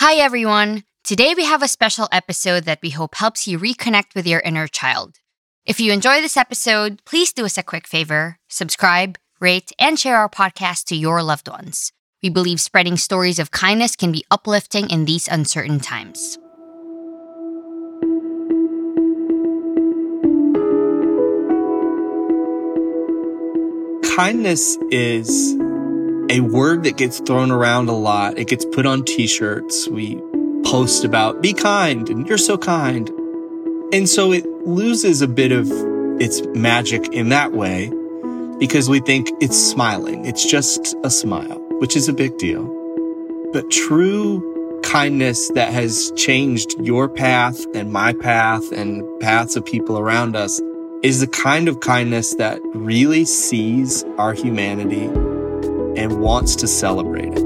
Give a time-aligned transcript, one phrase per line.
[0.00, 0.84] Hi, everyone.
[1.02, 4.68] Today we have a special episode that we hope helps you reconnect with your inner
[4.68, 5.16] child.
[5.66, 10.16] If you enjoy this episode, please do us a quick favor subscribe, rate, and share
[10.16, 11.90] our podcast to your loved ones.
[12.22, 16.38] We believe spreading stories of kindness can be uplifting in these uncertain times.
[24.14, 25.57] Kindness is
[26.30, 28.38] a word that gets thrown around a lot.
[28.38, 29.88] It gets put on t shirts.
[29.88, 30.20] We
[30.64, 33.08] post about be kind and you're so kind.
[33.92, 35.66] And so it loses a bit of
[36.20, 37.90] its magic in that way
[38.58, 40.26] because we think it's smiling.
[40.26, 42.66] It's just a smile, which is a big deal.
[43.52, 49.98] But true kindness that has changed your path and my path and paths of people
[49.98, 50.60] around us
[51.02, 55.08] is the kind of kindness that really sees our humanity
[55.98, 57.42] and wants to celebrate it.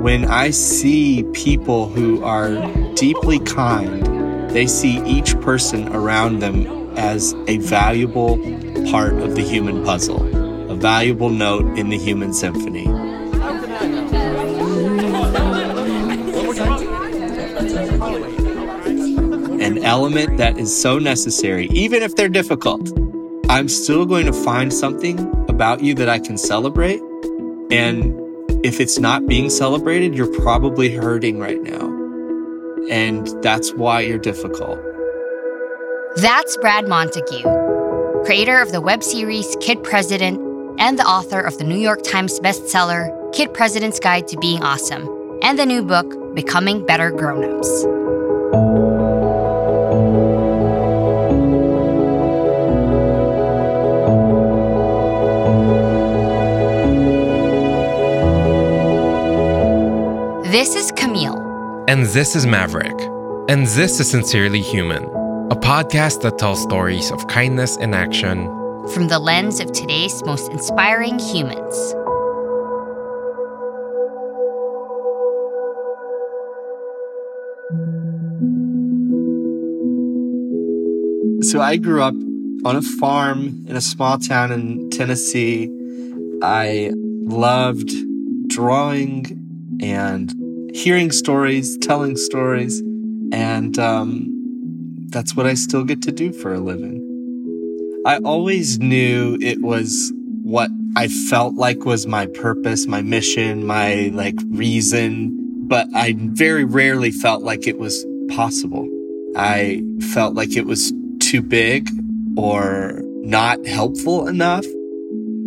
[0.00, 2.50] When I see people who are
[2.94, 6.66] deeply kind, they see each person around them
[6.98, 8.36] as a valuable
[8.90, 10.22] part of the human puzzle,
[10.70, 12.86] a valuable note in the human symphony.
[19.62, 23.03] An element that is so necessary, even if they're difficult.
[23.54, 25.16] I'm still going to find something
[25.48, 27.00] about you that I can celebrate.
[27.70, 28.12] And
[28.66, 31.86] if it's not being celebrated, you're probably hurting right now.
[32.90, 34.80] And that's why you're difficult.
[36.16, 37.44] That's Brad Montague,
[38.24, 40.40] creator of the web series Kid President
[40.80, 45.08] and the author of the New York Times bestseller Kid President's Guide to Being Awesome
[45.42, 48.03] and the new book Becoming Better Grownups.
[60.54, 61.84] This is Camille.
[61.88, 62.94] And this is Maverick.
[63.48, 65.02] And this is Sincerely Human,
[65.50, 68.44] a podcast that tells stories of kindness in action
[68.94, 71.74] from the lens of today's most inspiring humans.
[81.50, 82.14] So I grew up
[82.64, 85.68] on a farm in a small town in Tennessee.
[86.44, 87.90] I loved
[88.46, 89.40] drawing
[89.80, 90.32] and
[90.74, 92.80] hearing stories, telling stories,
[93.32, 94.28] and um,
[95.08, 97.00] that's what I still get to do for a living.
[98.04, 104.10] I always knew it was what I felt like was my purpose, my mission, my
[104.12, 108.88] like reason, but I very rarely felt like it was possible.
[109.36, 109.82] I
[110.12, 111.88] felt like it was too big
[112.36, 114.66] or not helpful enough.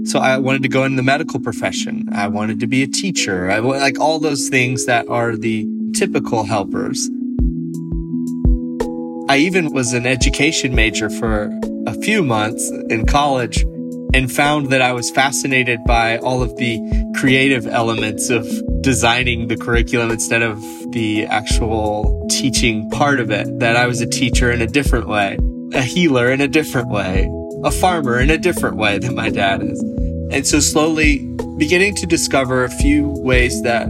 [0.07, 2.07] So I wanted to go into the medical profession.
[2.13, 3.51] I wanted to be a teacher.
[3.51, 7.09] I like all those things that are the typical helpers.
[9.29, 11.51] I even was an education major for
[11.88, 13.63] a few months in college
[14.13, 16.79] and found that I was fascinated by all of the
[17.17, 18.47] creative elements of
[18.79, 20.62] designing the curriculum instead of
[20.94, 23.59] the actual teaching part of it.
[23.59, 25.38] That I was a teacher in a different way,
[25.73, 27.29] a healer in a different way,
[27.66, 29.97] a farmer in a different way than my dad is.
[30.31, 31.19] And so slowly
[31.57, 33.88] beginning to discover a few ways that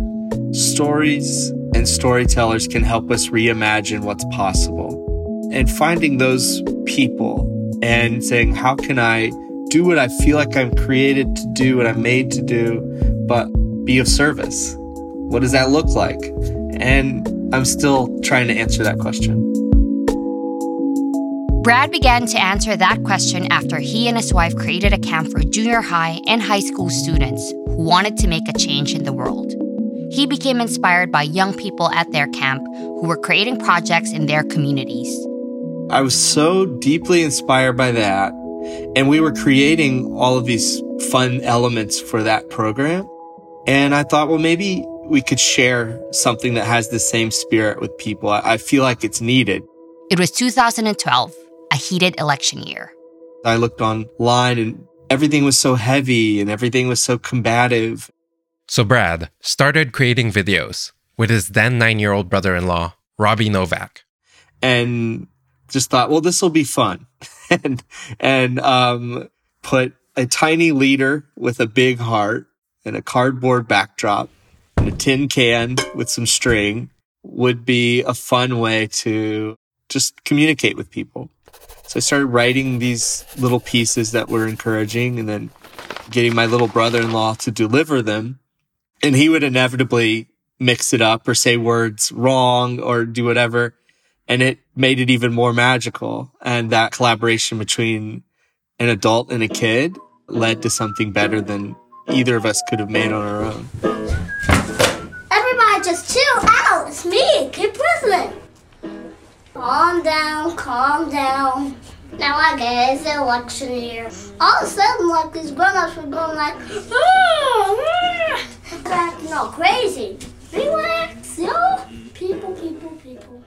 [0.54, 5.04] stories and storytellers can help us reimagine what's possible.
[5.52, 9.32] And finding those people and saying, how can I
[9.70, 12.82] do what I feel like I'm created to do, what I'm made to do,
[13.28, 13.48] but
[13.84, 14.76] be of service?
[14.78, 16.20] What does that look like?
[16.80, 19.54] And I'm still trying to answer that question.
[21.68, 25.42] Brad began to answer that question after he and his wife created a camp for
[25.42, 29.52] junior high and high school students who wanted to make a change in the world.
[30.10, 34.46] He became inspired by young people at their camp who were creating projects in their
[34.46, 35.14] communities.
[35.90, 38.32] I was so deeply inspired by that.
[38.96, 43.10] And we were creating all of these fun elements for that program.
[43.68, 47.98] And I thought, well, maybe we could share something that has the same spirit with
[47.98, 48.30] people.
[48.30, 49.64] I feel like it's needed.
[50.10, 51.36] It was 2012
[51.78, 52.92] a heated election year.
[53.46, 58.10] I looked online and everything was so heavy and everything was so combative.
[58.68, 63.50] So Brad started creating videos with his then nine year old brother in law, Robbie
[63.50, 64.06] Novak.
[64.60, 65.28] And
[65.68, 67.06] just thought, well, this will be fun.
[67.52, 67.84] and,
[68.20, 69.30] and, um,
[69.62, 72.48] put a tiny leader with a big heart
[72.86, 74.30] and a cardboard backdrop
[74.78, 76.90] and a tin can with some string
[77.22, 79.56] would be a fun way to
[79.90, 81.30] just communicate with people.
[81.88, 85.52] So I started writing these little pieces that were encouraging and then
[86.12, 88.40] getting my little brother in law to deliver them.
[89.02, 90.28] And he would inevitably
[90.60, 93.74] mix it up or say words wrong or do whatever.
[94.28, 96.34] And it made it even more magical.
[96.42, 98.24] And that collaboration between
[98.80, 99.96] an adult and a kid
[100.28, 101.78] led to something better than
[102.10, 103.70] either of us could have made on our own.
[105.32, 106.90] Everybody just chill out.
[106.90, 108.36] It's me, Kid President.
[109.58, 111.76] Calm down, calm down.
[112.20, 114.08] Now I guess it's election year.
[114.40, 116.54] All of a sudden, like these grown-ups were going like,
[116.92, 118.46] ah,
[118.86, 120.20] ah, crazy.
[120.54, 121.78] Relax, yo.
[122.14, 123.44] People, people, people.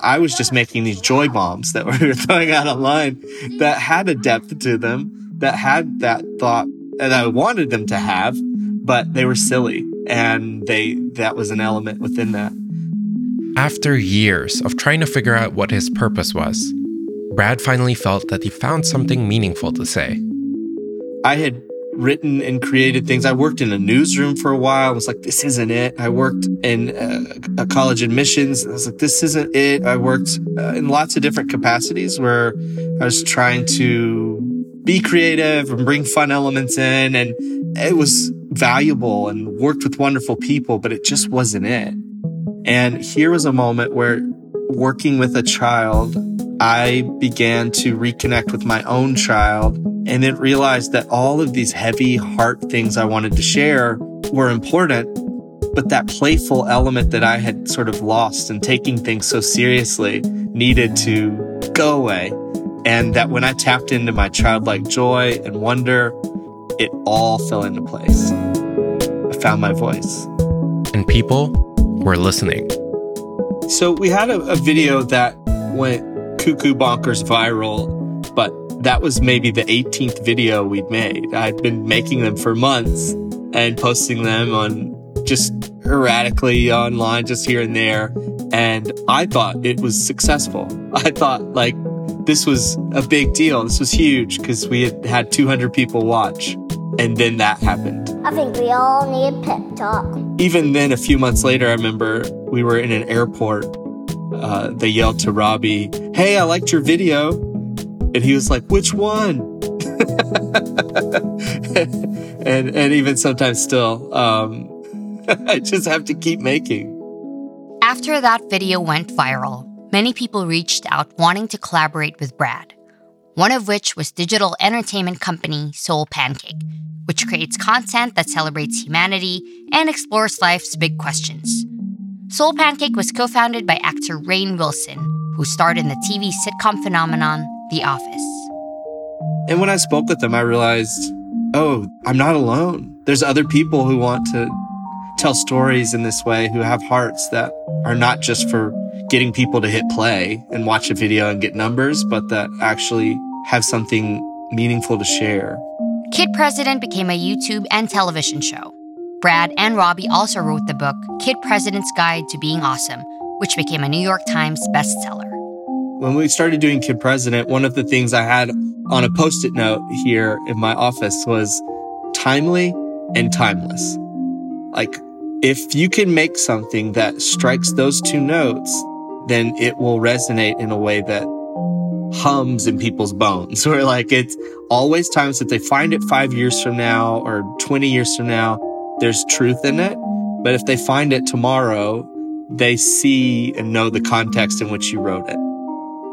[0.00, 3.22] I was just making these joy bombs that we were throwing out online
[3.58, 7.98] that had a depth to them, that had that thought that I wanted them to
[7.98, 9.84] have, but they were silly.
[10.06, 12.52] And they, that was an element within that.
[13.56, 16.74] After years of trying to figure out what his purpose was,
[17.36, 20.20] Brad finally felt that he found something meaningful to say.
[21.24, 21.62] I had
[21.92, 23.24] written and created things.
[23.24, 24.88] I worked in a newsroom for a while.
[24.88, 25.94] I was like, this isn't it.
[26.00, 28.66] I worked in uh, college admissions.
[28.66, 29.84] I was like, this isn't it.
[29.84, 32.54] I worked uh, in lots of different capacities where
[33.00, 34.40] I was trying to
[34.82, 37.14] be creative and bring fun elements in.
[37.14, 37.34] And
[37.78, 41.94] it was valuable and worked with wonderful people, but it just wasn't it.
[42.64, 44.20] And here was a moment where
[44.70, 46.16] working with a child,
[46.60, 49.76] I began to reconnect with my own child
[50.06, 53.98] and then realized that all of these heavy heart things I wanted to share
[54.32, 55.08] were important,
[55.74, 60.20] but that playful element that I had sort of lost and taking things so seriously
[60.20, 62.32] needed to go away.
[62.86, 66.12] And that when I tapped into my childlike joy and wonder,
[66.78, 68.30] it all fell into place.
[68.30, 70.24] I found my voice.
[70.94, 71.73] And people
[72.04, 72.70] were listening.
[73.68, 75.36] So we had a, a video that
[75.74, 76.02] went
[76.38, 78.52] cuckoo bonkers viral, but
[78.82, 81.34] that was maybe the 18th video we'd made.
[81.34, 83.12] I'd been making them for months
[83.54, 85.52] and posting them on just
[85.86, 88.12] erratically online, just here and there.
[88.52, 90.68] And I thought it was successful.
[90.94, 91.74] I thought like
[92.26, 93.64] this was a big deal.
[93.64, 96.54] This was huge because we had had 200 people watch.
[96.98, 98.10] And then that happened.
[98.24, 100.23] I think we all need pep talk.
[100.38, 103.64] Even then, a few months later, I remember we were in an airport.
[104.34, 107.32] Uh, they yelled to Robbie, Hey, I liked your video.
[108.14, 109.40] And he was like, which one?
[112.46, 114.70] and, and even sometimes still, um,
[115.48, 116.90] I just have to keep making.
[117.82, 122.74] After that video went viral, many people reached out wanting to collaborate with Brad,
[123.34, 126.60] one of which was digital entertainment company Soul Pancake,
[127.06, 129.42] which creates content that celebrates humanity
[129.72, 131.64] and explores life's big questions.
[132.28, 134.98] Soul Pancake was co founded by actor Rainn Wilson,
[135.36, 138.22] who starred in the TV sitcom phenomenon The Office.
[139.48, 140.98] And when I spoke with them, I realized,
[141.54, 142.98] oh, I'm not alone.
[143.04, 144.48] There's other people who want to
[145.24, 147.50] tell stories in this way, who have hearts that
[147.86, 148.74] are not just for
[149.08, 153.18] getting people to hit play and watch a video and get numbers, but that actually
[153.46, 154.20] have something
[154.52, 155.56] meaningful to share.
[156.12, 158.74] Kid President became a YouTube and television show.
[159.22, 163.00] Brad and Robbie also wrote the book Kid President's Guide to Being Awesome,
[163.38, 165.30] which became a New York Times bestseller.
[166.00, 168.50] When we started doing Kid President, one of the things I had
[168.90, 171.62] on a post it note here in my office was
[172.14, 172.74] timely
[173.14, 173.96] and timeless.
[174.72, 174.94] Like,
[175.44, 178.72] if you can make something that strikes those two notes,
[179.28, 181.24] then it will resonate in a way that
[182.14, 183.66] hums in people's bones.
[183.66, 184.34] Where like it's
[184.70, 188.58] always times that they find it five years from now or 20 years from now,
[189.00, 189.98] there's truth in it.
[190.42, 192.08] But if they find it tomorrow,
[192.48, 195.36] they see and know the context in which you wrote it.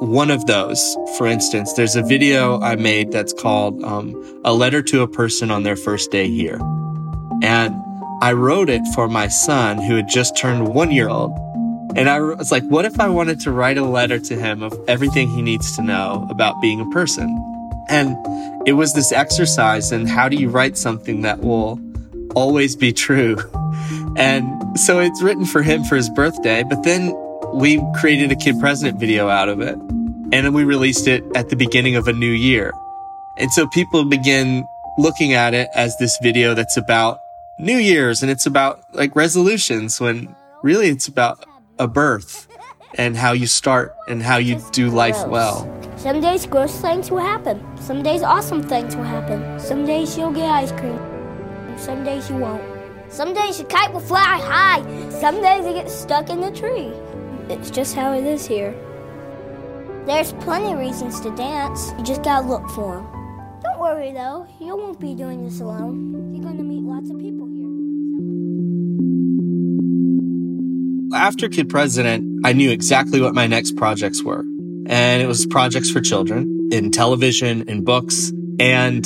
[0.06, 4.82] One of those, for instance, there's a video I made that's called um, A Letter
[4.84, 6.60] to a Person on Their First Day Here.
[7.42, 7.81] And
[8.22, 11.32] I wrote it for my son who had just turned one year old.
[11.96, 14.80] And I was like, what if I wanted to write a letter to him of
[14.88, 17.36] everything he needs to know about being a person?
[17.90, 18.16] And
[18.68, 21.82] it was this exercise in how do you write something that will
[22.36, 23.38] always be true?
[24.18, 27.16] And so it's written for him for his birthday, but then
[27.54, 29.76] we created a Kid President video out of it.
[29.76, 32.74] And then we released it at the beginning of a new year.
[33.38, 37.22] And so people begin looking at it as this video that's about
[37.60, 41.46] New Year's and it's about like resolutions when really it's about
[41.80, 42.48] a birth
[42.96, 45.70] and how you start and how you do life well.
[45.98, 47.62] Some days gross things will happen.
[47.78, 49.60] Some days awesome things will happen.
[49.60, 50.98] Some days you'll get ice cream.
[50.98, 52.64] And some days you won't.
[53.10, 54.82] Some days your kite will fly high.
[55.10, 56.92] Some days it gets stuck in the tree.
[57.50, 58.74] It's just how it is here.
[60.06, 61.92] There's plenty of reasons to dance.
[61.98, 63.60] You just gotta look for them.
[63.62, 66.34] Don't worry though, you won't be doing this alone.
[66.34, 67.62] You're gonna lots of people here.
[71.14, 74.44] after Kid President, I knew exactly what my next projects were.
[74.88, 79.06] And it was projects for children in television, in books, and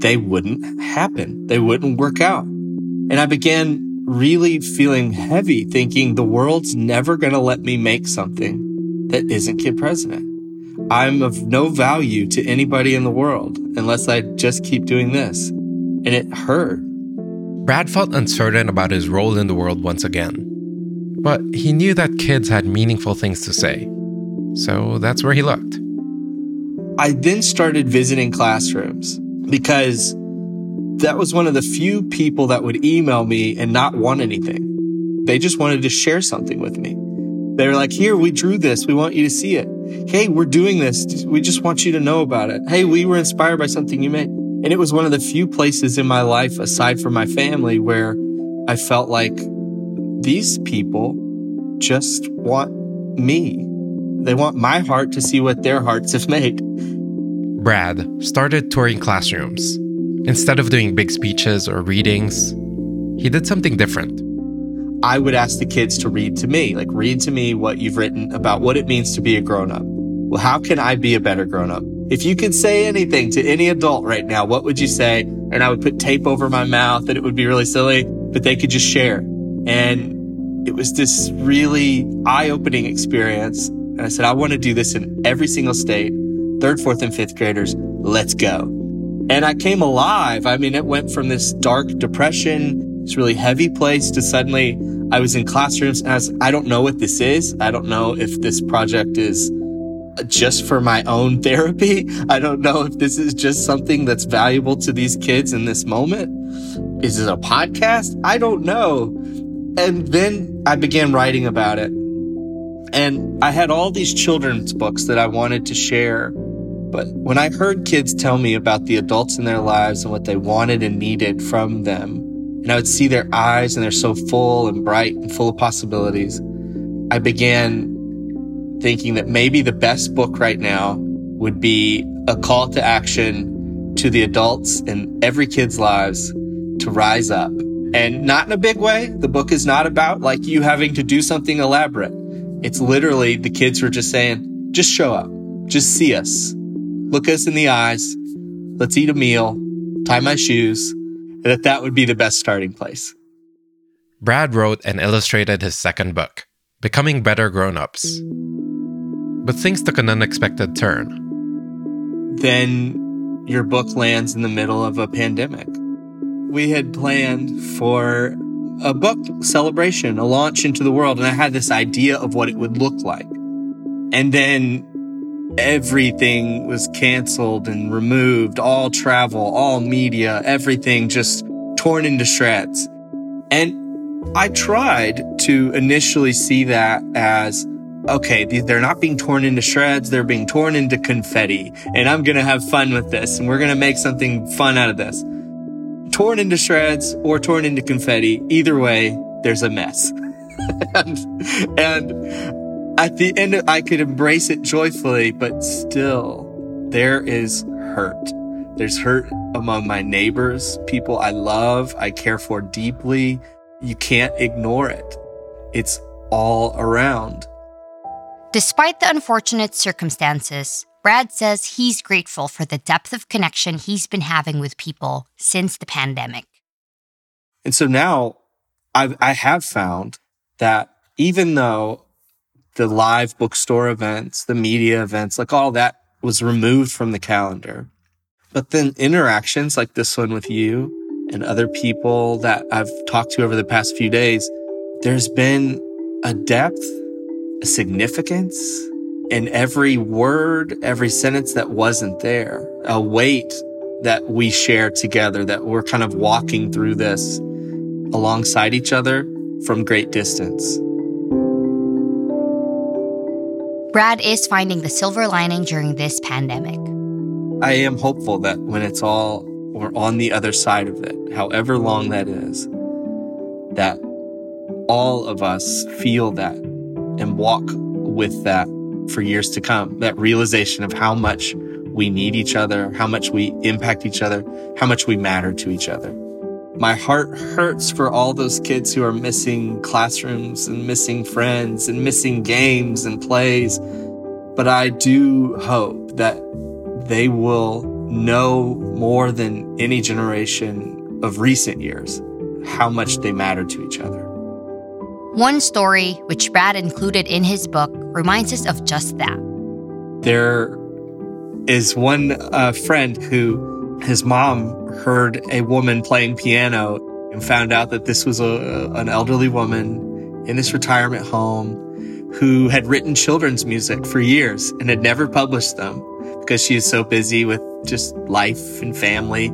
[0.00, 1.46] they wouldn't happen.
[1.46, 2.44] They wouldn't work out.
[2.44, 8.06] And I began really feeling heavy, thinking the world's never going to let me make
[8.06, 10.26] something that isn't Kid President.
[10.90, 15.48] I'm of no value to anybody in the world unless I just keep doing this.
[15.48, 16.80] And it hurt.
[17.70, 20.34] Brad felt uncertain about his role in the world once again.
[21.22, 23.88] But he knew that kids had meaningful things to say.
[24.54, 25.78] So that's where he looked.
[26.98, 30.16] I then started visiting classrooms because
[30.96, 35.22] that was one of the few people that would email me and not want anything.
[35.26, 36.96] They just wanted to share something with me.
[37.56, 38.84] They were like, here, we drew this.
[38.84, 40.10] We want you to see it.
[40.10, 41.24] Hey, we're doing this.
[41.24, 42.62] We just want you to know about it.
[42.66, 44.39] Hey, we were inspired by something you made.
[44.62, 47.78] And it was one of the few places in my life, aside from my family,
[47.78, 48.14] where
[48.68, 49.36] I felt like
[50.20, 51.16] these people
[51.78, 52.70] just want
[53.18, 53.66] me.
[54.22, 56.60] They want my heart to see what their hearts have made.
[57.64, 59.76] Brad started touring classrooms.
[60.26, 62.50] Instead of doing big speeches or readings,
[63.22, 64.20] he did something different.
[65.02, 67.96] I would ask the kids to read to me, like read to me what you've
[67.96, 69.82] written about what it means to be a grown up.
[69.84, 71.82] Well, how can I be a better grown up?
[72.10, 75.20] If you could say anything to any adult right now, what would you say?
[75.20, 78.42] And I would put tape over my mouth and it would be really silly, but
[78.42, 79.18] they could just share.
[79.18, 83.68] And it was this really eye opening experience.
[83.68, 86.12] And I said, I want to do this in every single state,
[86.60, 87.76] third, fourth, and fifth graders.
[87.76, 88.62] Let's go.
[89.30, 90.46] And I came alive.
[90.46, 94.76] I mean, it went from this dark depression, this really heavy place to suddenly
[95.12, 97.56] I was in classrooms and I was, I don't know what this is.
[97.60, 99.52] I don't know if this project is
[100.26, 102.08] just for my own therapy.
[102.28, 105.84] I don't know if this is just something that's valuable to these kids in this
[105.84, 107.04] moment.
[107.04, 108.20] Is it a podcast?
[108.24, 109.04] I don't know.
[109.78, 111.92] And then I began writing about it.
[112.92, 116.30] And I had all these children's books that I wanted to share.
[116.30, 120.24] But when I heard kids tell me about the adults in their lives and what
[120.24, 122.16] they wanted and needed from them,
[122.62, 125.56] and I would see their eyes and they're so full and bright and full of
[125.56, 126.40] possibilities,
[127.10, 127.99] I began
[128.80, 134.10] thinking that maybe the best book right now would be a call to action to
[134.10, 136.30] the adults in every kid's lives
[136.80, 137.50] to rise up.
[137.92, 139.08] And not in a big way.
[139.08, 142.12] The book is not about like you having to do something elaborate.
[142.62, 145.30] It's literally the kids were just saying, just show up.
[145.66, 146.54] Just see us.
[146.56, 148.14] Look us in the eyes.
[148.76, 149.58] Let's eat a meal,
[150.06, 153.14] tie my shoes, and that that would be the best starting place.
[154.20, 156.46] Brad wrote and illustrated his second book,
[156.80, 158.20] Becoming Better Grown Ups.
[159.44, 162.36] But things took an unexpected turn.
[162.36, 165.66] Then your book lands in the middle of a pandemic.
[166.50, 168.36] We had planned for
[168.82, 172.48] a book celebration, a launch into the world, and I had this idea of what
[172.48, 173.26] it would look like.
[174.12, 181.44] And then everything was canceled and removed, all travel, all media, everything just
[181.76, 182.88] torn into shreds.
[183.50, 187.66] And I tried to initially see that as
[188.10, 192.42] okay, they're not being torn into shreds, they're being torn into confetti, and I'm gonna
[192.42, 195.24] have fun with this, and we're gonna make something fun out of this.
[196.12, 200.10] Torn into shreds or torn into confetti, either way, there's a mess.
[200.94, 201.18] and,
[201.78, 206.46] and at the end, I could embrace it joyfully, but still,
[206.90, 208.32] there is hurt.
[208.76, 213.40] There's hurt among my neighbors, people I love, I care for deeply.
[213.80, 215.16] You can't ignore it.
[215.72, 216.00] It's
[216.30, 217.46] all around.
[218.52, 224.22] Despite the unfortunate circumstances, Brad says he's grateful for the depth of connection he's been
[224.22, 226.46] having with people since the pandemic.
[227.64, 228.38] And so now
[228.92, 230.18] I've, I have found
[230.58, 232.06] that even though
[232.74, 237.88] the live bookstore events, the media events, like all that was removed from the calendar,
[238.52, 243.44] but then interactions like this one with you and other people that I've talked to
[243.44, 244.50] over the past few days,
[245.02, 245.80] there's been
[246.24, 246.82] a depth
[247.62, 248.58] significance
[249.30, 253.52] in every word, every sentence that wasn't there, a weight
[254.02, 257.38] that we share together, that we're kind of walking through this
[258.12, 259.24] alongside each other
[259.64, 260.78] from great distance.
[263.92, 266.78] Brad is finding the silver lining during this pandemic.
[267.62, 271.76] I am hopeful that when it's all, we're on the other side of it, however
[271.76, 272.68] long that is,
[273.74, 273.98] that
[274.88, 276.56] all of us feel that
[277.20, 278.66] and walk with that
[279.12, 280.00] for years to come.
[280.00, 284.44] That realization of how much we need each other, how much we impact each other,
[284.78, 286.12] how much we matter to each other.
[286.76, 292.02] My heart hurts for all those kids who are missing classrooms and missing friends and
[292.02, 293.78] missing games and plays.
[294.56, 296.40] But I do hope that
[297.06, 302.22] they will know more than any generation of recent years
[302.64, 304.29] how much they matter to each other.
[305.34, 309.38] One story, which Brad included in his book, reminds us of just that.
[310.22, 310.76] There
[311.68, 316.96] is one uh, friend who his mom heard a woman playing piano
[317.30, 322.68] and found out that this was a, an elderly woman in this retirement home who
[322.68, 326.02] had written children's music for years and had never published them
[326.40, 329.46] because she is so busy with just life and family.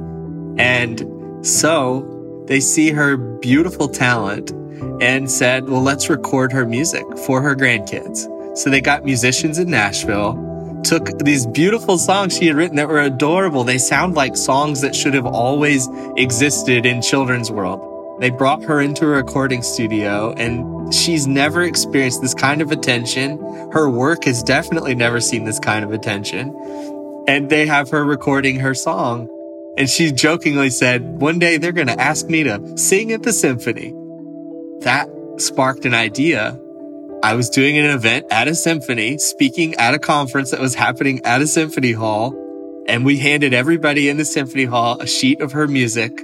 [0.57, 1.05] And
[1.47, 4.53] so they see her beautiful talent
[5.01, 8.33] and said, well, let's record her music for her grandkids.
[8.57, 13.03] So they got musicians in Nashville, took these beautiful songs she had written that were
[13.03, 13.65] adorable.
[13.65, 18.21] They sound like songs that should have always existed in children's world.
[18.21, 23.39] They brought her into a recording studio and she's never experienced this kind of attention.
[23.73, 26.55] Her work has definitely never seen this kind of attention.
[27.29, 29.29] And they have her recording her song.
[29.77, 33.33] And she jokingly said, one day they're going to ask me to sing at the
[33.35, 33.93] symphony
[34.81, 36.59] that sparked an idea.
[37.23, 41.25] I was doing an event at a symphony, speaking at a conference that was happening
[41.25, 42.35] at a symphony hall.
[42.87, 46.23] And we handed everybody in the symphony hall a sheet of her music,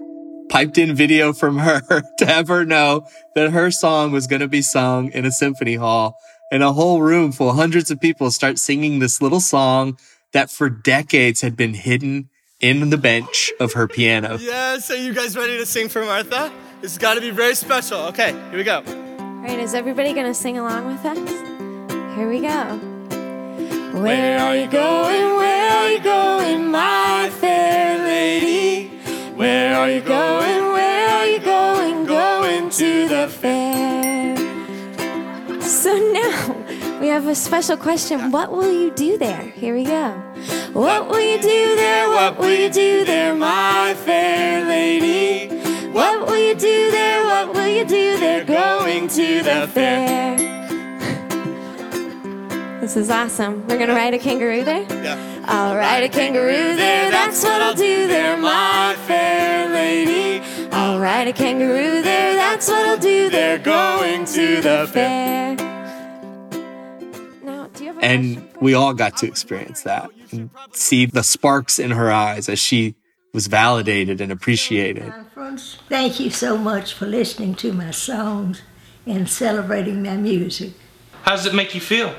[0.49, 1.80] piped in video from her
[2.18, 5.75] to have her know that her song was going to be sung in a symphony
[5.75, 6.16] hall.
[6.52, 9.99] And a whole room full, of hundreds of people start singing this little song
[10.32, 12.28] that for decades had been hidden
[12.61, 14.38] in the bench of her piano.
[14.38, 16.52] Yes, are you guys ready to sing for Martha?
[16.82, 17.98] This has got to be very special.
[18.08, 18.82] Okay, here we go.
[18.84, 21.16] All right, is everybody going to sing along with us?
[22.16, 22.76] Here we go.
[24.00, 25.36] Where are you going?
[25.36, 28.88] Where are you going, my fair lady?
[29.36, 30.72] Where are you going?
[30.72, 32.04] Where are you going?
[32.04, 34.36] Going to the fair.
[35.60, 38.33] So now we have a special question.
[38.33, 39.42] What will you do there?
[39.42, 40.11] Here we go.
[40.72, 42.09] What will you do there?
[42.09, 45.41] What will you do there, my fair lady?
[45.92, 47.24] What will you do there?
[47.24, 48.44] What will you do there?
[48.44, 50.38] Going to the fair.
[52.83, 53.64] This is awesome.
[53.68, 54.83] We're gonna ride a kangaroo there?
[55.05, 55.44] Yeah.
[55.44, 60.44] I'll ride a kangaroo there, that's what I'll do there, my fair lady.
[60.72, 65.55] I'll ride a kangaroo there, that's what I'll do there, going to the fair.
[67.44, 71.22] Now, do you have a And we all got to experience that and see the
[71.22, 72.96] sparks in her eyes as she
[73.33, 75.12] was validated and appreciated.
[75.42, 75.78] Conference.
[75.88, 78.62] Thank you so much for listening to my songs
[79.07, 80.72] and celebrating my music.
[81.22, 82.14] How does it make you feel?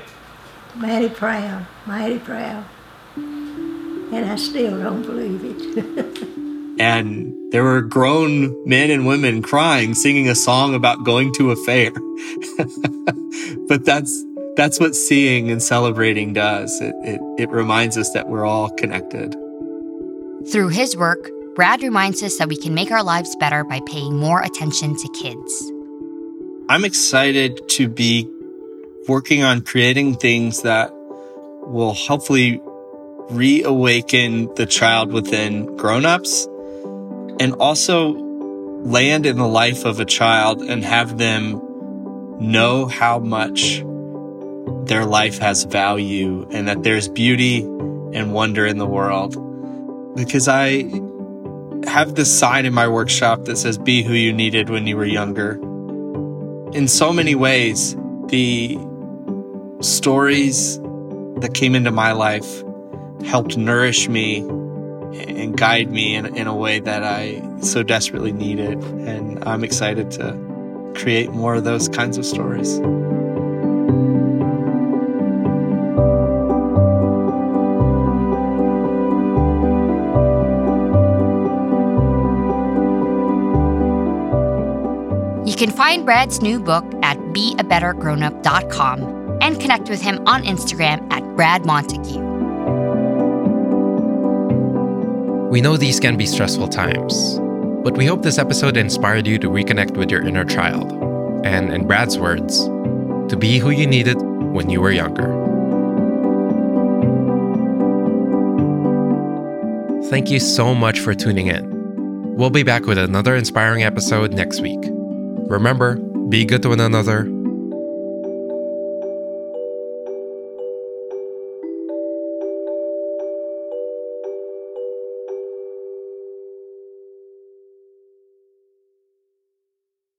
[0.74, 2.66] Mighty proud, mighty proud.
[3.16, 6.28] And I still don't believe it.
[6.76, 11.56] And there were grown men and women crying, singing a song about going to a
[11.56, 11.92] fair.
[13.68, 14.24] but that's,
[14.56, 16.80] that's what seeing and celebrating does.
[16.80, 19.36] It, it, it reminds us that we're all connected.
[20.50, 24.16] Through his work, Brad reminds us that we can make our lives better by paying
[24.16, 25.70] more attention to kids.
[26.68, 28.28] I'm excited to be
[29.06, 32.60] working on creating things that will hopefully
[33.30, 36.46] reawaken the child within grown-ups
[37.38, 38.14] and also
[38.82, 41.60] land in the life of a child and have them
[42.40, 43.84] know how much
[44.88, 49.36] their life has value and that there's beauty and wonder in the world.
[50.16, 50.90] Because I
[51.86, 55.04] have this sign in my workshop that says, be who you needed when you were
[55.04, 55.58] younger
[56.74, 58.76] in so many ways, the
[59.80, 60.78] stories
[61.38, 62.64] that came into my life
[63.24, 68.82] helped nourish me and guide me in, in a way that I so desperately needed.
[68.82, 72.80] And I'm excited to create more of those kinds of stories.
[85.64, 91.64] Can find Brad's new book at beabettergrownup.com and connect with him on Instagram at Brad
[91.64, 92.20] Montague.
[95.48, 97.38] We know these can be stressful times,
[97.82, 100.92] but we hope this episode inspired you to reconnect with your inner child.
[101.46, 102.66] And in Brad's words,
[103.30, 105.32] to be who you needed when you were younger.
[110.10, 112.36] Thank you so much for tuning in.
[112.36, 114.93] We'll be back with another inspiring episode next week.
[115.54, 115.94] Remember,
[116.28, 117.26] be good to one another,